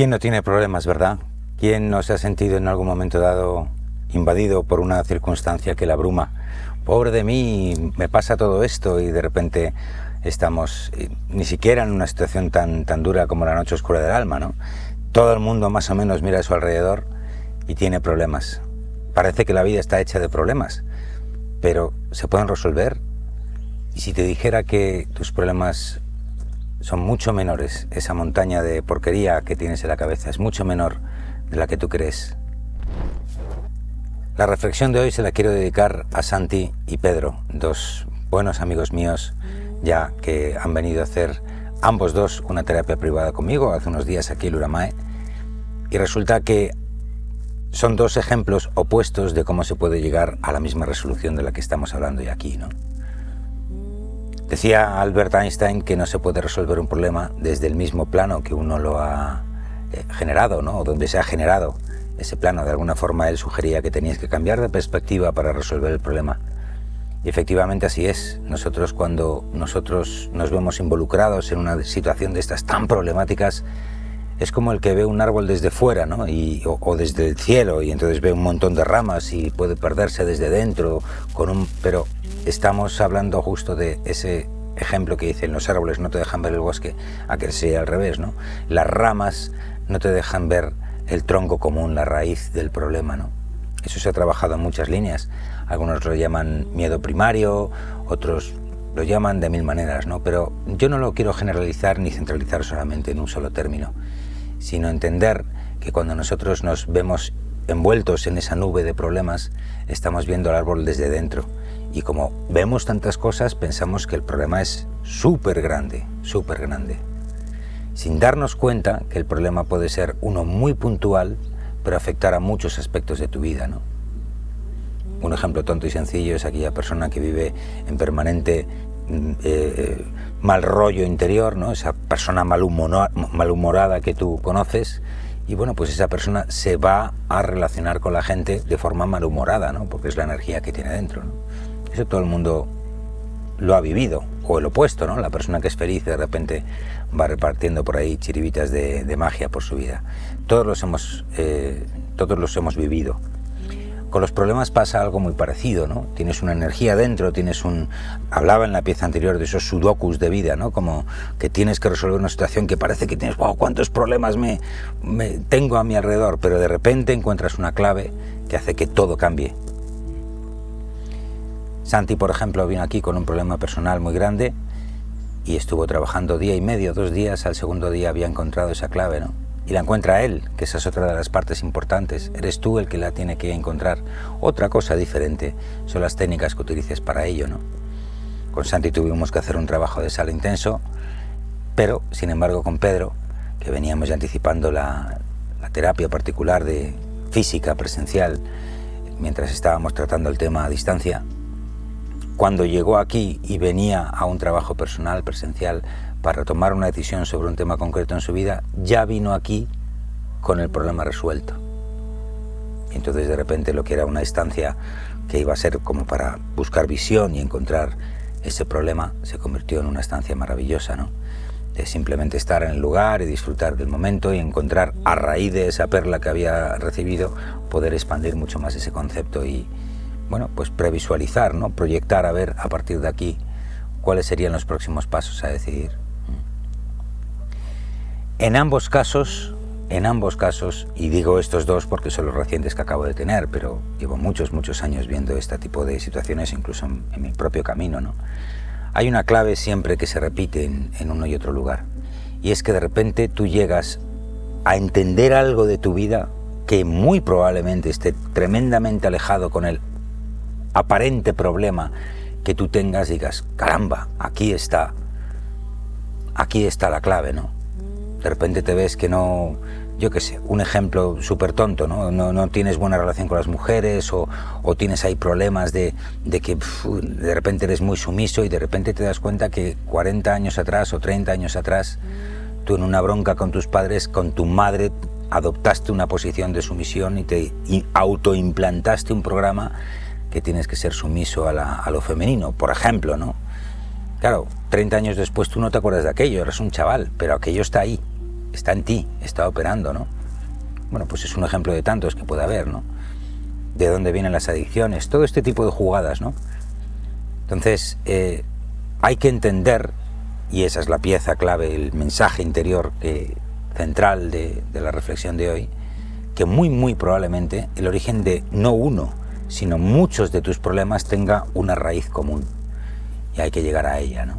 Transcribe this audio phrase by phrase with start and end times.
[0.00, 1.18] ¿Quién no tiene problemas, verdad?
[1.58, 3.68] ¿Quién no se ha sentido en algún momento dado
[4.14, 6.32] invadido por una circunstancia que la abruma?
[6.86, 9.74] Pobre de mí, me pasa todo esto y de repente
[10.24, 14.12] estamos eh, ni siquiera en una situación tan, tan dura como la noche oscura del
[14.12, 14.54] alma, ¿no?
[15.12, 17.04] Todo el mundo más o menos mira a su alrededor
[17.68, 18.62] y tiene problemas.
[19.12, 20.82] Parece que la vida está hecha de problemas,
[21.60, 22.96] pero se pueden resolver.
[23.94, 26.00] Y si te dijera que tus problemas
[26.80, 30.96] son mucho menores, esa montaña de porquería que tienes en la cabeza es mucho menor
[31.50, 32.36] de la que tú crees.
[34.36, 38.92] La reflexión de hoy se la quiero dedicar a Santi y Pedro, dos buenos amigos
[38.92, 39.34] míos
[39.82, 41.42] ya que han venido a hacer
[41.82, 44.92] ambos dos una terapia privada conmigo hace unos días aquí en Uramae
[45.90, 46.70] y resulta que
[47.70, 51.52] son dos ejemplos opuestos de cómo se puede llegar a la misma resolución de la
[51.52, 52.68] que estamos hablando ya aquí, ¿no?
[54.50, 58.52] Decía Albert Einstein que no se puede resolver un problema desde el mismo plano que
[58.52, 59.44] uno lo ha
[59.92, 60.78] eh, generado, ¿no?
[60.78, 61.76] O donde se ha generado
[62.18, 62.64] ese plano.
[62.64, 66.40] De alguna forma él sugería que tenías que cambiar de perspectiva para resolver el problema.
[67.22, 68.40] Y efectivamente así es.
[68.42, 73.62] Nosotros cuando nosotros nos vemos involucrados en una situación de estas tan problemáticas,
[74.40, 76.26] es como el que ve un árbol desde fuera, ¿no?
[76.26, 80.24] Y, o, desde el cielo, y entonces ve un montón de ramas y puede perderse
[80.24, 82.06] desde dentro, con un, pero
[82.46, 86.60] estamos hablando justo de ese ejemplo que dicen los árboles no te dejan ver el
[86.60, 86.94] bosque,
[87.28, 88.34] a que sea al revés, ¿no?
[88.68, 89.52] Las ramas
[89.88, 90.72] no te dejan ver
[91.06, 93.30] el tronco común, la raíz del problema, ¿no?
[93.84, 95.28] Eso se ha trabajado en muchas líneas.
[95.66, 97.70] Algunos lo llaman miedo primario,
[98.06, 98.54] otros
[98.94, 100.22] lo llaman de mil maneras, ¿no?
[100.22, 103.92] Pero yo no lo quiero generalizar ni centralizar solamente en un solo término
[104.60, 105.44] sino entender
[105.80, 107.32] que cuando nosotros nos vemos
[107.66, 109.50] envueltos en esa nube de problemas,
[109.88, 111.46] estamos viendo el árbol desde dentro.
[111.92, 116.98] Y como vemos tantas cosas, pensamos que el problema es súper grande, súper grande.
[117.94, 121.36] Sin darnos cuenta que el problema puede ser uno muy puntual,
[121.82, 123.80] pero afectar a muchos aspectos de tu vida, ¿no?
[125.22, 127.52] Un ejemplo tonto y sencillo es aquella persona que vive
[127.86, 128.66] en permanente
[129.08, 130.04] mm, eh,
[130.40, 131.72] mal rollo interior, ¿no?
[131.72, 135.02] esa persona malhumorada que tú conoces,
[135.46, 139.72] y bueno, pues esa persona se va a relacionar con la gente de forma malhumorada,
[139.72, 139.86] ¿no?
[139.86, 141.22] porque es la energía que tiene dentro.
[141.92, 142.66] Eso todo el mundo
[143.58, 145.16] lo ha vivido, o el opuesto, ¿no?
[145.18, 146.64] la persona que es feliz de repente
[147.18, 150.02] va repartiendo por ahí chiribitas de, magia por su vida.
[150.46, 151.84] Todos los hemos, eh,
[152.16, 153.20] todos los hemos vivido.
[154.10, 156.04] Con los problemas pasa algo muy parecido, ¿no?
[156.16, 157.88] Tienes una energía dentro, tienes un...
[158.32, 160.72] Hablaba en la pieza anterior de esos sudokus de vida, ¿no?
[160.72, 161.06] Como
[161.38, 164.60] que tienes que resolver una situación que parece que tienes, wow, cuántos problemas me,
[165.00, 168.12] me tengo a mi alrededor, pero de repente encuentras una clave
[168.48, 169.54] que hace que todo cambie.
[171.82, 174.52] Santi, por ejemplo, vino aquí con un problema personal muy grande
[175.44, 179.20] y estuvo trabajando día y medio, dos días, al segundo día había encontrado esa clave,
[179.20, 179.32] ¿no?
[179.70, 182.32] y la encuentra él, que esa es otra de las partes importantes.
[182.34, 183.98] Eres tú el que la tiene que encontrar.
[184.40, 185.54] Otra cosa diferente
[185.86, 187.60] son las técnicas que utilices para ello, ¿no?
[188.50, 190.80] Con Santi tuvimos que hacer un trabajo de sala intenso,
[191.76, 193.12] pero sin embargo con Pedro,
[193.60, 195.20] que veníamos ya anticipando la
[195.70, 196.92] terapia particular de
[197.30, 198.40] física presencial,
[199.20, 201.22] mientras estábamos tratando el tema a distancia,
[202.40, 205.82] cuando llegó aquí y venía a un trabajo personal presencial
[206.22, 209.68] para tomar una decisión sobre un tema concreto en su vida, ya vino aquí
[210.40, 211.52] con el problema resuelto.
[212.92, 214.74] Y entonces de repente lo que era una estancia
[215.28, 217.98] que iba a ser como para buscar visión y encontrar
[218.42, 221.10] ese problema se convirtió en una estancia maravillosa, ¿no?
[221.74, 225.68] De simplemente estar en el lugar y disfrutar del momento y encontrar a raíz de
[225.68, 227.34] esa perla que había recibido
[227.68, 229.66] poder expandir mucho más ese concepto y
[230.30, 231.70] bueno, pues previsualizar, ¿no?
[231.70, 233.36] Proyectar a ver a partir de aquí
[234.00, 235.90] cuáles serían los próximos pasos a decidir.
[238.38, 239.54] En ambos casos,
[239.90, 243.48] en ambos casos, y digo estos dos porque son los recientes que acabo de tener,
[243.48, 248.00] pero llevo muchos, muchos años viendo este tipo de situaciones, incluso en, mi propio camino,
[248.00, 248.14] ¿no?
[248.94, 251.84] Hay una clave siempre que se repite en, en uno y otro lugar,
[252.40, 253.98] y es que de repente tú llegas
[254.64, 256.28] a entender algo de tu vida
[256.66, 259.80] que muy probablemente esté tremendamente alejado con el
[260.72, 261.92] aparente problema
[262.44, 264.94] que tú tengas, digas, caramba, aquí está,
[266.34, 267.60] aquí está la clave, ¿no?
[268.22, 269.56] de repente te ves que no,
[269.98, 272.10] yo qué sé, un ejemplo súper tonto, ¿no?
[272.10, 272.48] ¿no?
[272.48, 274.28] tienes buena relación con las mujeres o,
[274.76, 275.94] tienes ahí problemas de,
[276.42, 276.56] que
[277.02, 280.92] de repente eres muy sumiso y de repente te das cuenta que 40 años atrás
[280.92, 281.98] o 30 años atrás,
[282.64, 284.92] tú en una bronca con tus padres, con tu madre,
[285.30, 287.52] adoptaste una posición de sumisión y te
[287.94, 289.72] autoimplantaste un programa
[290.30, 293.34] que tienes que ser sumiso a, a lo femenino, por ejemplo, ¿no?
[294.20, 297.62] Claro, 30 años después tú no te acuerdas de aquello, eres un chaval, pero aquello
[297.62, 297.98] está ahí.
[298.52, 300.06] está en ti, está operando, ¿no?
[300.90, 302.82] Bueno, pues es un ejemplo de tantos que puede haber, ¿no?
[303.76, 306.34] De dónde vienen las adicciones, todo este tipo de jugadas, ¿no?
[307.42, 308.44] Entonces, eh,
[309.00, 309.90] hay que entender,
[310.50, 312.92] y esa es la pieza clave, el mensaje interior
[313.74, 315.68] central de, de la reflexión de hoy,
[316.34, 319.14] que muy, muy probablemente el origen de no uno,
[319.50, 322.44] sino muchos de tus problemas tenga una raíz común.
[323.36, 324.38] Y hay que llegar a ella, ¿no?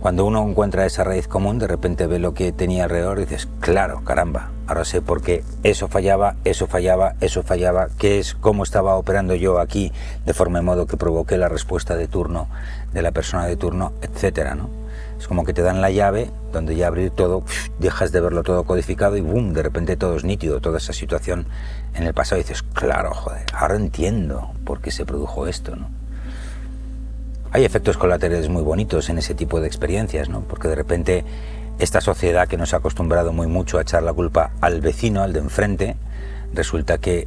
[0.00, 3.48] Cuando uno encuentra esa raíz común, de repente ve lo que tenía alrededor y dices,
[3.60, 8.62] claro, caramba, ahora sé por qué eso fallaba, eso fallaba, eso fallaba, qué es, cómo
[8.62, 9.92] estaba operando yo aquí,
[10.24, 12.48] de forma y modo que provoqué la respuesta de turno
[12.94, 14.79] de la persona de turno, etcétera, ¿no?
[15.20, 17.44] Es como que te dan la llave donde ya abrir todo,
[17.78, 21.46] dejas de verlo todo codificado y boom, de repente todo es nítido, toda esa situación
[21.94, 25.90] en el pasado dices, claro, joder, ahora entiendo por qué se produjo esto, ¿no?
[27.52, 30.40] Hay efectos colaterales muy bonitos en ese tipo de experiencias, ¿no?
[30.40, 31.24] Porque de repente
[31.80, 35.32] esta sociedad que nos ha acostumbrado muy mucho a echar la culpa al vecino, al
[35.32, 35.96] de enfrente,
[36.54, 37.26] resulta que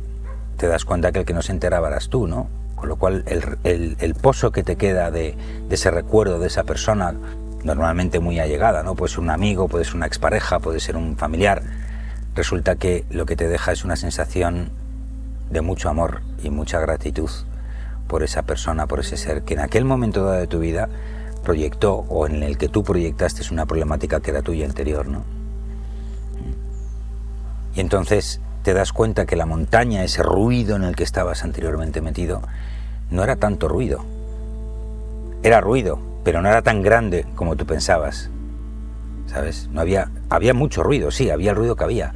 [0.57, 2.47] te das cuenta que el que no se enteraba eras tú, ¿no?
[2.75, 5.35] Con lo cual el, el, pozo que te queda de,
[5.69, 7.15] ese recuerdo de esa persona,
[7.63, 8.95] normalmente muy allegada, ¿no?
[8.95, 11.63] Puede ser un amigo, puede ser una expareja, puede ser un familiar,
[12.35, 14.69] resulta que lo que te deja es una sensación
[15.49, 17.29] de mucho amor y mucha gratitud
[18.07, 20.89] por esa persona, por ese ser que en aquel momento dado de tu vida
[21.43, 25.23] proyectó o en el que tú proyectaste una problemática que era tuya anterior, ¿no?
[27.75, 32.01] Y entonces te das cuenta que la montaña, ese ruido en el que estabas anteriormente
[32.01, 32.41] metido,
[33.09, 34.05] no era tanto ruido.
[35.43, 38.29] Era ruido, pero no era tan grande como tú pensabas.
[39.27, 39.69] ¿Sabes?
[39.71, 42.13] No había había mucho ruido, sí, había el ruido que había,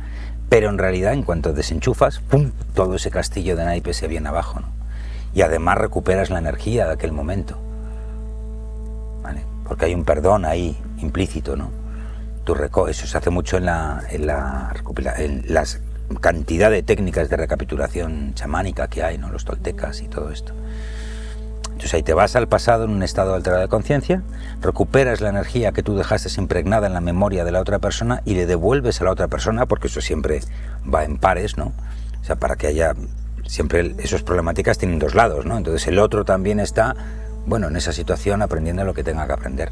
[0.50, 4.59] pero en realidad en cuanto desenchufas, pum, todo ese castillo de naipes se viene abajo,
[4.59, 4.77] ¿no?
[5.33, 7.59] y además recuperas la energía de aquel momento.
[9.68, 11.69] Porque hay un perdón ahí implícito, ¿no?
[12.45, 12.56] Tu
[12.88, 14.74] eso se hace mucho en la, en la,
[15.18, 15.81] en las
[16.21, 19.30] cantidad de técnicas de recapitulación chamánica que hay, ¿no?
[19.30, 20.54] Los toltecas y todo esto.
[21.77, 24.24] Entonces ahí te vas al pasado en un estado alterado de conciencia,
[24.62, 28.33] recuperas la energía que tú dejaste impregnada en la memoria de la otra persona y
[28.33, 30.39] le devuelves a la otra persona, porque eso siempre
[30.91, 31.74] va en pares, ¿no?
[32.19, 32.95] O sea, para que haya
[33.45, 35.56] siempre esas problemáticas tienen dos lados, ¿no?
[35.56, 36.95] Entonces el otro también está,
[37.45, 39.71] bueno, en esa situación aprendiendo lo que tenga que aprender.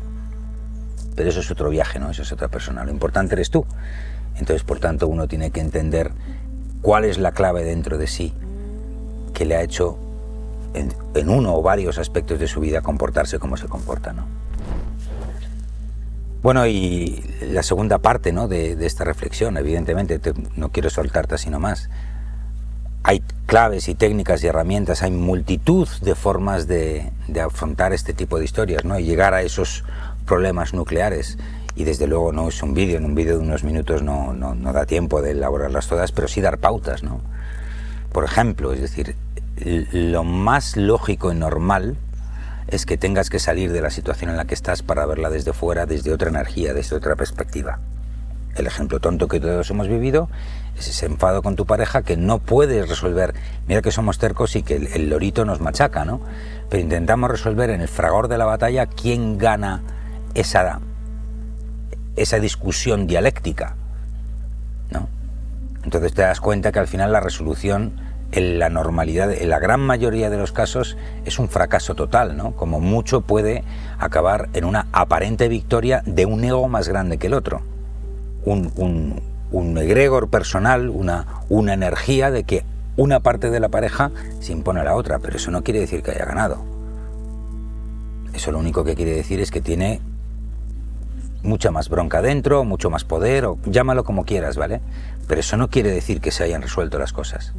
[1.15, 2.11] Pero eso es otro viaje, ¿no?
[2.11, 2.85] Eso es otra persona.
[2.85, 3.65] Lo importante eres tú.
[4.35, 6.11] Entonces, por tanto, uno tiene que entender
[6.83, 8.31] cuál es la clave dentro de sí
[9.33, 9.97] que le ha hecho
[10.75, 14.25] en, uno o varios aspectos de su vida comportarse como se comporta, ¿no?
[16.43, 18.47] Bueno, y la segunda parte ¿no?
[18.47, 20.19] de, esta reflexión, evidentemente,
[20.55, 21.89] no quiero soltarte así nomás,
[23.01, 27.11] hay claves y técnicas y herramientas, hay multitud de formas de,
[27.43, 28.99] afrontar este tipo de historias ¿no?
[28.99, 29.83] y llegar a esos
[30.25, 31.37] problemas nucleares.
[31.75, 34.55] Y desde luego no es un vídeo, en un vídeo de unos minutos no, no,
[34.55, 37.03] no, da tiempo de elaborarlas todas, pero sí dar pautas.
[37.03, 37.21] ¿no?
[38.11, 39.15] Por ejemplo, es decir,
[39.57, 41.97] lo más lógico y normal
[42.67, 45.53] es que tengas que salir de la situación en la que estás para verla desde
[45.53, 47.79] fuera, desde otra energía, desde otra perspectiva.
[48.55, 50.29] El ejemplo tonto que todos hemos vivido
[50.77, 53.33] es ese enfado con tu pareja que no puedes resolver.
[53.67, 56.21] Mira que somos tercos y que el, lorito nos machaca, ¿no?
[56.69, 59.81] Pero intentamos resolver en el fragor de la batalla quién gana
[60.33, 60.79] esa,
[62.15, 63.75] esa discusión dialéctica,
[64.89, 65.07] ¿no?
[65.83, 68.04] Entonces te das cuenta que al final la resolución
[68.35, 72.51] en la normalidad, en la gran mayoría de los casos, es un fracaso total, ¿no?
[72.51, 73.63] Como mucho puede
[73.97, 77.61] acabar en una aparente victoria de un ego más grande que el otro.
[78.43, 82.65] Un, un, un egregor personal, una, una energía de que
[82.97, 84.11] una parte de la pareja
[84.41, 86.63] se impone a la otra, pero eso no quiere decir que haya ganado.
[88.33, 90.01] Eso lo único que quiere decir es que tiene
[91.45, 94.81] mucha más bronca dentro, mucho más poder, o llámalo como quieras, ¿vale?
[95.27, 97.53] Pero eso no quiere decir que se hayan resuelto las cosas,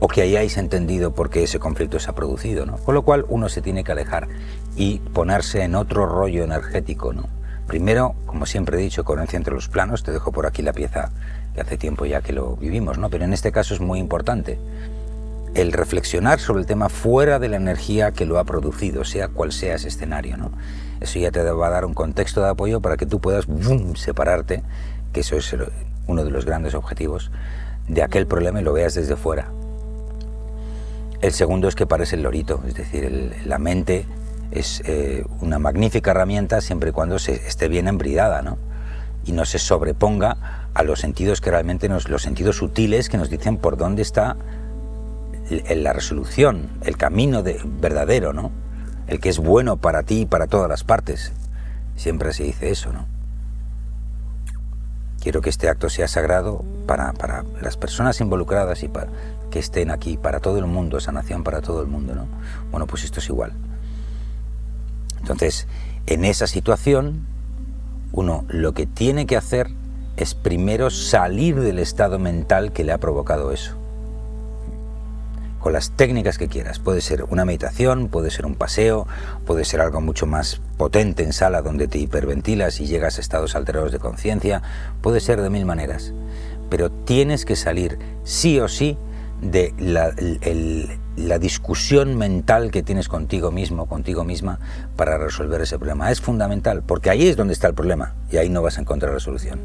[0.00, 2.78] o que hayáis entendido por qué ese conflicto se ha producido, ¿no?
[2.78, 4.28] Con lo cual uno se tiene que alejar
[4.76, 7.28] y ponerse en otro rollo energético, ¿no?
[7.66, 10.02] Primero, como siempre he dicho, coherencia entre los planos.
[10.02, 11.10] Te dejo por aquí la pieza
[11.54, 13.08] que hace tiempo ya que lo vivimos, ¿no?
[13.08, 14.58] Pero en este caso es muy importante
[15.54, 19.52] el reflexionar sobre el tema fuera de la energía que lo ha producido, sea cual
[19.52, 20.52] sea ese escenario, ¿no?
[21.00, 23.46] Eso ya te va a dar un contexto de apoyo para que tú puedas
[23.96, 24.62] separarte,
[25.12, 25.54] que eso es
[26.06, 27.30] uno de los grandes objetivos
[27.88, 29.50] de aquel problema y lo veas desde fuera.
[31.20, 34.06] El segundo es que pares el lorito, es decir, la mente
[34.50, 38.58] es eh, una magnífica herramienta siempre y cuando se esté bien embridada, ¿no?
[39.24, 43.30] Y no se sobreponga a los sentidos que realmente nos, los sentidos sutiles que nos
[43.30, 44.36] dicen por dónde está
[45.52, 48.50] la resolución, el camino de, verdadero, ¿no?
[49.06, 51.32] El que es bueno para ti y para todas las partes.
[51.96, 53.06] Siempre se dice eso, ¿no?
[55.22, 59.08] quiero que este acto sea sagrado para, para las personas involucradas y para
[59.50, 62.26] que estén aquí, para todo el mundo, sanación para todo el mundo, ¿no?
[62.72, 63.52] Bueno, pues esto es igual.
[65.20, 65.68] Entonces,
[66.06, 67.24] en esa situación,
[68.10, 69.68] uno lo que tiene que hacer
[70.16, 73.76] es primero salir del estado mental que le ha provocado eso.
[75.62, 76.80] Con las técnicas que quieras.
[76.80, 79.06] Puede ser una meditación, puede ser un paseo,
[79.46, 83.54] puede ser algo mucho más potente en sala donde te hiperventilas y llegas a estados
[83.54, 84.60] alterados de conciencia,
[85.02, 86.12] puede ser de mil maneras.
[86.68, 88.98] Pero tienes que salir sí o sí
[89.42, 90.14] de la,
[91.16, 94.58] la discusión mental que tienes contigo mismo, contigo misma,
[94.96, 96.10] para resolver ese problema.
[96.10, 99.12] Es fundamental, porque ahí es donde está el problema y ahí no vas a encontrar
[99.12, 99.60] la solución.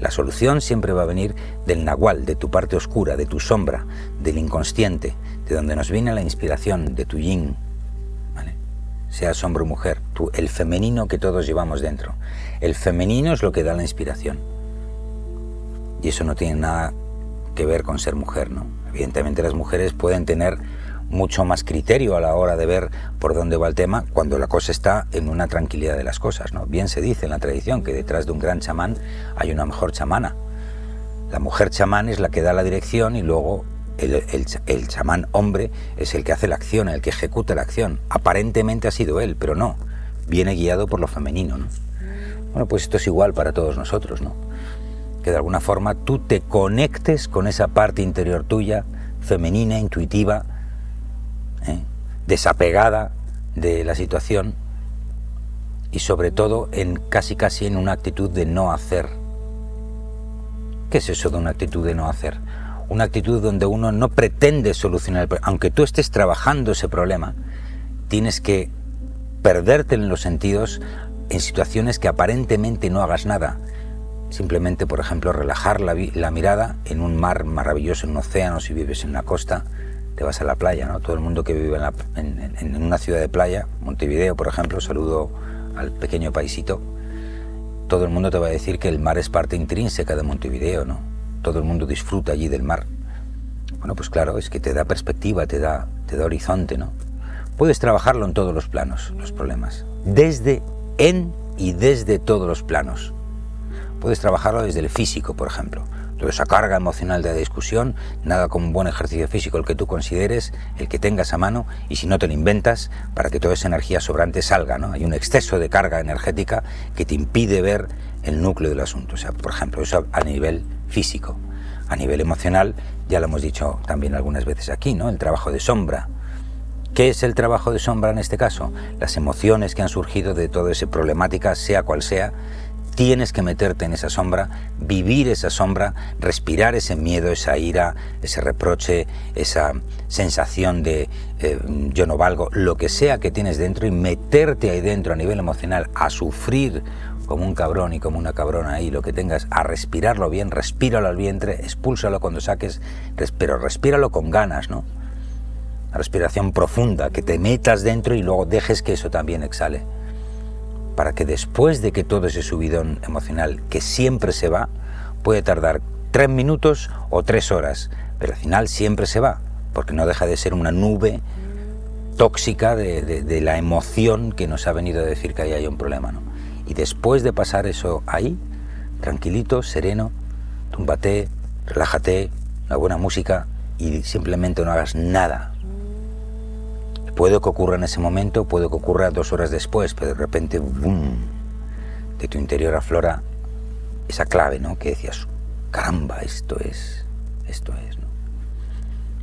[0.00, 1.34] La solución siempre va a venir
[1.66, 3.86] del nahual, de tu parte oscura, de tu sombra,
[4.22, 5.14] del inconsciente,
[5.48, 7.56] de donde nos viene la inspiración, de tu yin,
[9.10, 12.14] sea hombre o mujer, tú, el femenino que todos llevamos dentro.
[12.60, 14.38] El femenino es lo que da la inspiración.
[16.02, 16.94] Y eso no tiene nada
[17.54, 18.79] que ver con ser mujer, ¿no?
[18.90, 20.58] Evidentemente las mujeres pueden tener
[21.08, 24.46] mucho más criterio a la hora de ver por dónde va el tema cuando la
[24.46, 26.52] cosa está en una tranquilidad de las cosas.
[26.52, 26.66] ¿no?
[26.66, 28.96] Bien se dice en la tradición que detrás de un gran chamán
[29.36, 30.34] hay una mejor chamana.
[31.30, 33.64] La mujer chamán es la que da la dirección y luego
[33.98, 38.00] el, chamán hombre es el que hace la acción, el que ejecuta la acción.
[38.08, 39.76] Aparentemente ha sido él, pero no.
[40.26, 41.58] Viene guiado por lo femenino.
[41.58, 41.66] ¿no?
[42.52, 44.34] Bueno, pues esto es igual para todos nosotros, ¿no?
[45.22, 48.84] Que de alguna forma tú te conectes con esa parte interior tuya,
[49.20, 50.44] femenina, intuitiva,
[51.66, 51.80] ¿eh?
[52.26, 53.12] desapegada
[53.54, 54.54] de la situación
[55.92, 59.08] y sobre todo en casi casi en una actitud de no hacer.
[60.90, 62.38] ¿Qué es eso de una actitud de no hacer?
[62.88, 65.46] Una actitud donde uno no pretende solucionar el problema.
[65.46, 67.34] Aunque tú estés trabajando ese problema,
[68.08, 68.70] tienes que
[69.42, 70.80] perderte en los sentidos
[71.28, 73.58] en situaciones que aparentemente no hagas nada.
[74.30, 79.02] Simplemente, por ejemplo, relajar la, mirada en un mar maravilloso, en un océano, si vives
[79.02, 79.64] en una costa,
[80.14, 81.00] te vas a la playa, ¿no?
[81.00, 81.78] Todo el mundo que vive
[82.14, 85.30] en, una ciudad de playa, Montevideo, por ejemplo, saludo
[85.76, 86.80] al pequeño paisito,
[87.88, 90.84] todo el mundo te va a decir que el mar es parte intrínseca de Montevideo,
[90.84, 91.00] ¿no?
[91.42, 92.86] Todo el mundo disfruta allí del mar.
[93.78, 96.92] Bueno, pues claro, es que te da perspectiva, te da, te da horizonte, ¿no?
[97.56, 99.84] Puedes trabajarlo en todos los planos, los problemas.
[100.04, 100.62] Desde,
[100.98, 103.12] en y desde todos los planos.
[104.00, 105.84] Puedes trabajarlo desde el físico, por ejemplo.
[106.18, 109.74] Toda esa carga emocional de la discusión, nada como un buen ejercicio físico el que
[109.74, 113.40] tú consideres, el que tengas a mano, y si no te lo inventas, para que
[113.40, 114.78] toda esa energía sobrante salga.
[114.78, 114.92] ¿no?
[114.92, 116.62] Hay un exceso de carga energética
[116.94, 117.88] que te impide ver
[118.22, 119.14] el núcleo del asunto.
[119.14, 121.36] O sea, por ejemplo, eso a nivel físico.
[121.88, 122.74] A nivel emocional,
[123.08, 125.08] ya lo hemos dicho también algunas veces aquí, ¿no?
[125.08, 126.08] El trabajo de sombra.
[126.94, 128.72] ¿Qué es el trabajo de sombra en este caso?
[128.98, 132.32] Las emociones que han surgido de toda esa problemática, sea cual sea,
[132.94, 138.40] tienes que meterte en esa sombra, vivir esa sombra, respirar ese miedo, esa ira, ese
[138.40, 139.72] reproche, esa
[140.08, 141.58] sensación de eh,
[141.92, 145.38] yo no valgo, lo que sea que tienes dentro y meterte ahí dentro a nivel
[145.38, 146.82] emocional a sufrir
[147.26, 151.08] como un cabrón y como una cabrona ahí, lo que tengas, a respirarlo bien, respíralo
[151.08, 152.80] al vientre, expúlsalo cuando saques,
[153.38, 154.84] pero respíralo con ganas, ¿no?
[155.92, 159.84] Respiración profunda, que te metas dentro y luego dejes que eso también exhale
[161.00, 164.68] para que después de que todo ese subidón emocional, que siempre se va,
[165.22, 165.80] puede tardar
[166.10, 167.88] tres minutos o tres horas,
[168.18, 169.40] pero al final siempre se va,
[169.72, 171.22] porque no deja de ser una nube
[172.18, 176.12] tóxica de, la emoción que nos ha venido a decir que ahí hay un problema.
[176.12, 176.20] ¿no?
[176.66, 178.36] Y después de pasar eso ahí,
[179.00, 180.12] tranquilito, sereno,
[180.70, 181.30] túmbate,
[181.64, 182.28] relájate,
[182.66, 183.46] una buena música
[183.78, 185.49] y simplemente no hagas nada,
[187.20, 190.58] Puede que ocurra en ese momento, puede que ocurra dos horas después, pero de repente,
[190.58, 191.18] ¡boom!,
[192.18, 193.20] de tu interior aflora
[194.08, 194.78] esa clave, ¿no?
[194.78, 195.28] Que decías,
[195.70, 197.04] caramba, esto es,
[197.46, 198.06] esto es, ¿no?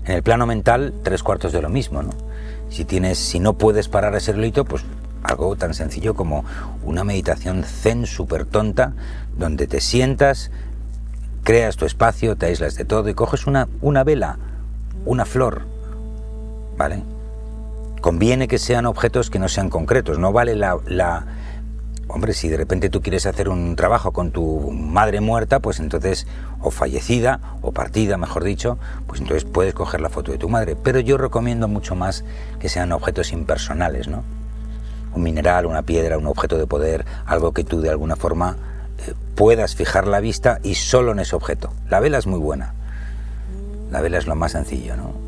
[0.06, 2.12] En el plano mental, tres cuartos de lo mismo, ¿no?
[2.70, 4.84] Si tienes, si no puedes parar ese relito, pues
[5.24, 6.46] algo tan sencillo como
[6.84, 8.94] una meditación zen súper tonta,
[9.36, 10.52] donde te sientas,
[11.42, 14.38] creas tu espacio, te aíslas de todo y coges una, una vela,
[15.04, 15.64] una flor,
[16.78, 17.02] ¿vale?
[18.08, 21.26] Conviene que sean objetos que no sean concretos, no vale la,
[22.08, 26.26] Hombre, si de repente tú quieres hacer un trabajo con tu madre muerta, pues entonces,
[26.62, 30.78] o fallecida, o partida, mejor dicho, pues entonces puedes coger la foto de tu madre.
[30.82, 32.24] Pero yo recomiendo mucho más
[32.62, 34.24] que sean objetos impersonales, ¿no?
[35.14, 38.56] Un mineral, una piedra, un objeto de poder, algo que tú de alguna forma
[39.06, 41.74] eh, puedas fijar la vista y solo en ese objeto.
[41.90, 42.74] La vela es muy buena.
[43.92, 45.27] La vela es lo más sencillo, ¿no?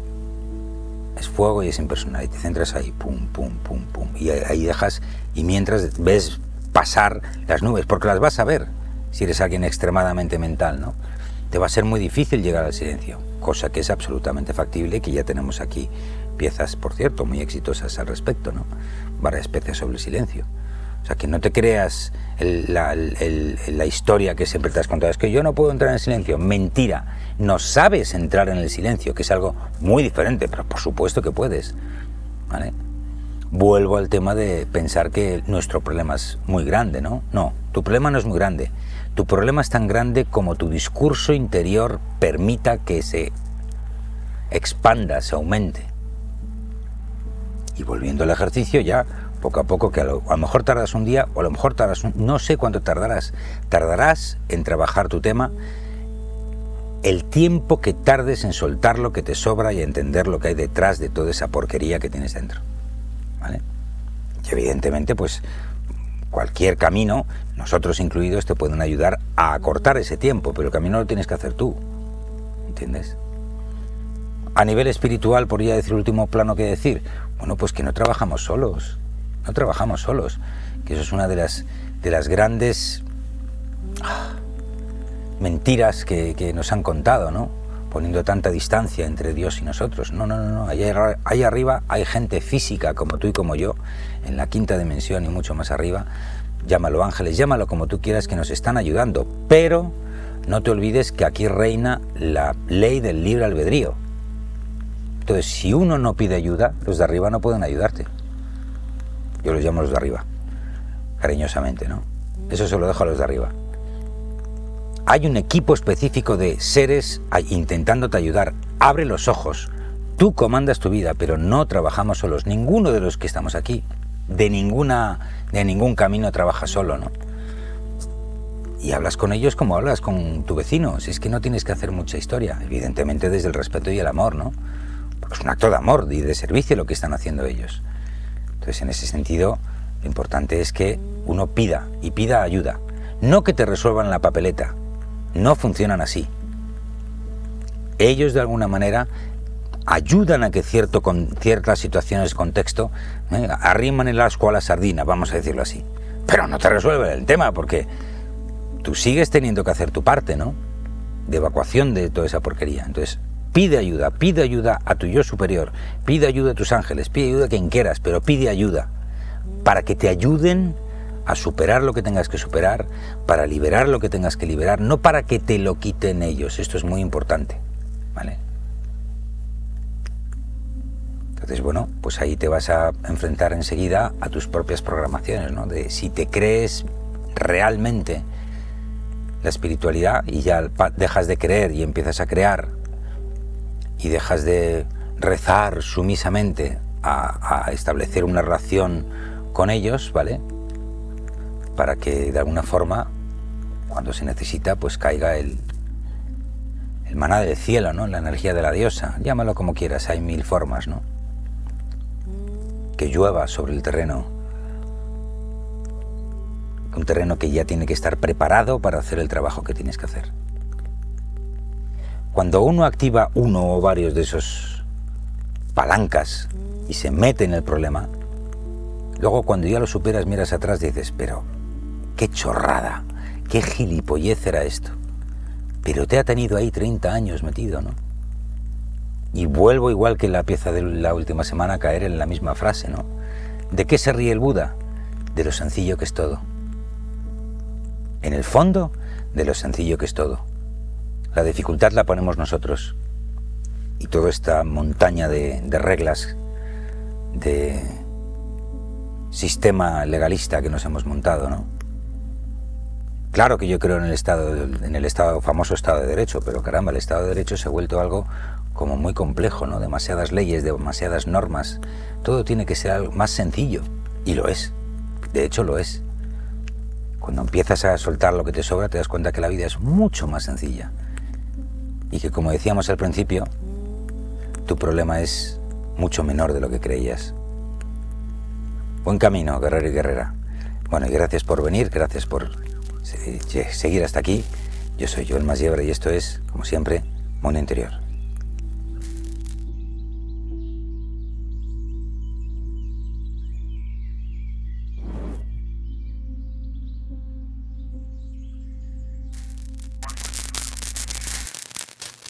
[1.19, 2.23] Es fuego y es impersonal.
[2.23, 4.07] Y te centras ahí, pum, pum, pum, pum.
[4.15, 5.01] Y ahí dejas,
[5.35, 6.39] y mientras ves
[6.71, 8.67] pasar las nubes, porque las vas a ver.
[9.11, 10.93] si eres alguien extremadamente mental, ¿no?
[11.49, 15.01] Te va a ser muy difícil llegar al silencio, cosa que es absolutamente factible y
[15.01, 15.89] que ya tenemos aquí
[16.37, 18.65] piezas, por cierto, muy exitosas al respecto, ¿no?
[19.19, 20.45] Varias especies sobre el silencio.
[21.03, 22.95] O sea, que no te creas la,
[23.85, 25.11] historia que siempre te has contado.
[25.11, 26.37] Es que yo no puedo entrar en silencio.
[26.37, 27.17] Mentira.
[27.37, 31.31] No sabes entrar en el silencio, que es algo muy diferente, pero por supuesto que
[31.31, 31.75] puedes.
[33.51, 37.23] Vuelvo al tema de pensar que nuestro problema es muy grande, ¿no?
[37.31, 38.71] No, tu problema no es muy grande.
[39.15, 43.31] Tu problema es tan grande como tu discurso interior permita que se
[44.51, 45.85] expanda, se aumente.
[47.75, 49.05] Y volviendo al ejercicio ya,
[49.39, 52.03] poco a poco, que a lo, mejor tardas un día o a lo mejor tardas
[52.03, 53.33] un, no sé cuánto tardarás,
[53.69, 55.51] tardarás en trabajar tu tema
[57.03, 60.53] el tiempo que tardes en soltar lo que te sobra y entender lo que hay
[60.53, 62.59] detrás de toda esa porquería que tienes dentro.
[63.39, 63.61] ¿Vale?
[64.45, 65.41] Y evidentemente, pues
[66.29, 71.05] cualquier camino, nosotros incluidos, te pueden ayudar a acortar ese tiempo, pero el camino lo
[71.05, 71.75] tienes que hacer tú.
[72.67, 73.15] ¿Entiendes?
[74.55, 77.01] A nivel espiritual, podría decir último plano que decir,
[77.37, 78.99] bueno, pues que no trabajamos solos
[79.45, 80.39] no trabajamos solos,
[80.85, 81.65] que eso es una de las,
[82.01, 83.03] de las grandes
[84.01, 84.33] ah,
[85.39, 87.49] mentiras que, nos han contado, ¿no?
[87.89, 90.11] poniendo tanta distancia entre Dios y nosotros.
[90.11, 90.67] No, no, no, no.
[90.67, 93.73] Ahí, arriba hay gente física como tú y como yo,
[94.25, 96.05] en la quinta dimensión y mucho más arriba.
[96.67, 99.27] Llámalo ángeles, llámalo como tú quieras, que nos están ayudando.
[99.47, 99.91] Pero
[100.47, 103.95] no te olvides que aquí reina la ley del libre albedrío.
[105.21, 108.05] Entonces, si uno no pide ayuda, los de arriba no pueden ayudarte.
[109.43, 110.25] Yo los llamo los de arriba,
[111.19, 112.01] cariñosamente, ¿no?
[112.49, 113.49] Eso se lo dejo a los de arriba.
[115.05, 118.53] Hay un equipo específico de seres intentándote ayudar.
[118.79, 119.69] Abre los ojos.
[120.17, 122.45] Tú comandas tu vida, pero no trabajamos solos.
[122.45, 123.83] Ninguno de los que estamos aquí,
[124.27, 125.19] de ninguna,
[125.51, 127.11] de ningún camino trabaja solo, ¿no?
[128.81, 130.99] Y hablas con ellos como hablas con tu vecino.
[130.99, 134.07] Si es que no tienes que hacer mucha historia, evidentemente desde el respeto y el
[134.07, 134.51] amor, ¿no?
[135.31, 137.83] es un acto de amor y de servicio lo que están haciendo ellos.
[138.59, 139.57] Entonces, en ese sentido,
[140.01, 142.79] lo importante es que uno pida y pida ayuda.
[143.21, 144.75] No que te resuelvan la papeleta.
[145.33, 146.27] No funcionan así.
[147.97, 149.07] Ellos, de alguna manera,
[149.85, 152.91] ayudan a que cierto, con ciertas situaciones, contexto,
[153.31, 153.47] ¿eh?
[153.61, 155.83] arriman el asco a la sardina, vamos a decirlo así.
[156.27, 157.87] Pero no te resuelven el tema, porque
[158.83, 160.53] tú sigues teniendo que hacer tu parte, ¿no?
[161.27, 162.83] De evacuación de toda esa porquería.
[162.85, 163.19] Entonces,
[163.53, 165.71] Pide ayuda, pide ayuda a tu yo superior,
[166.05, 168.89] pide ayuda a tus ángeles, pide ayuda a quien quieras, pero pide ayuda
[169.63, 170.75] para que te ayuden
[171.25, 172.85] a superar lo que tengas que superar,
[173.25, 176.59] para liberar lo que tengas que liberar, no para que te lo quiten ellos.
[176.59, 177.57] Esto es muy importante,
[178.15, 178.37] ¿vale?
[181.29, 185.67] Entonces, bueno, pues ahí te vas a enfrentar enseguida a tus propias programaciones, ¿no?
[185.67, 186.85] De si te crees
[187.35, 188.23] realmente
[189.43, 190.63] la espiritualidad y ya
[190.97, 192.78] dejas de creer y empiezas a crear
[193.99, 194.85] y dejas de
[195.17, 199.05] rezar sumisamente a, establecer una relación
[199.53, 200.39] con ellos, ¿vale?
[201.75, 203.07] Para que de alguna forma,
[203.87, 205.59] cuando se necesita, pues caiga el,
[207.05, 208.07] el maná del cielo, ¿no?
[208.07, 209.17] La energía de la diosa.
[209.21, 211.01] Llámalo como quieras, hay mil formas, ¿no?
[212.97, 214.25] Que llueva sobre el terreno.
[216.95, 220.05] Un terreno que ya tiene que estar preparado para hacer el trabajo que tienes que
[220.05, 220.31] hacer.
[222.39, 224.81] Cuando uno activa uno o varios de esos
[225.73, 226.47] palancas
[226.87, 228.07] y se mete en el problema,
[229.19, 231.43] luego cuando ya lo superas miras atrás y dices, pero
[232.15, 233.03] qué chorrada,
[233.49, 234.91] qué gilipollez era esto.
[235.83, 237.89] Pero te ha tenido ahí 30 años metido, ¿no?
[239.33, 242.55] Y vuelvo igual que la pieza de la última semana a caer en la misma
[242.55, 243.03] frase, ¿no?
[243.69, 244.75] ¿De qué se ríe el Buda?
[245.35, 246.39] De lo sencillo que es todo.
[248.21, 248.93] En el fondo,
[249.33, 250.48] de lo sencillo que es todo.
[251.35, 252.95] La dificultad la ponemos nosotros.
[253.99, 256.35] Y toda esta montaña de, reglas,
[257.33, 257.81] de
[259.29, 261.65] sistema legalista que nos hemos montado, ¿no?
[263.31, 266.63] Claro que yo creo en el Estado, en el Estado, famoso Estado de Derecho, pero
[266.63, 268.25] caramba, el Estado de Derecho se ha vuelto algo
[268.73, 269.79] como muy complejo, ¿no?
[269.79, 271.79] Demasiadas leyes, demasiadas normas.
[272.23, 273.83] Todo tiene que ser algo más sencillo.
[274.25, 274.73] Y lo es.
[275.31, 276.01] De hecho, lo es.
[277.19, 279.79] Cuando empiezas a soltar lo que te sobra, te das cuenta que la vida es
[279.79, 280.91] mucho más sencilla
[282.11, 283.45] y que como decíamos al principio,
[284.67, 285.59] tu problema es
[285.97, 287.33] mucho menor de lo que creías.
[289.03, 290.33] Buen camino, guerrero y guerrera.
[290.89, 292.49] Bueno, y gracias por venir, gracias por
[293.03, 294.43] seguir hasta aquí.
[294.97, 297.03] Yo soy Joel Masiebra y esto es, como siempre,
[297.41, 298.08] Mundo Interior.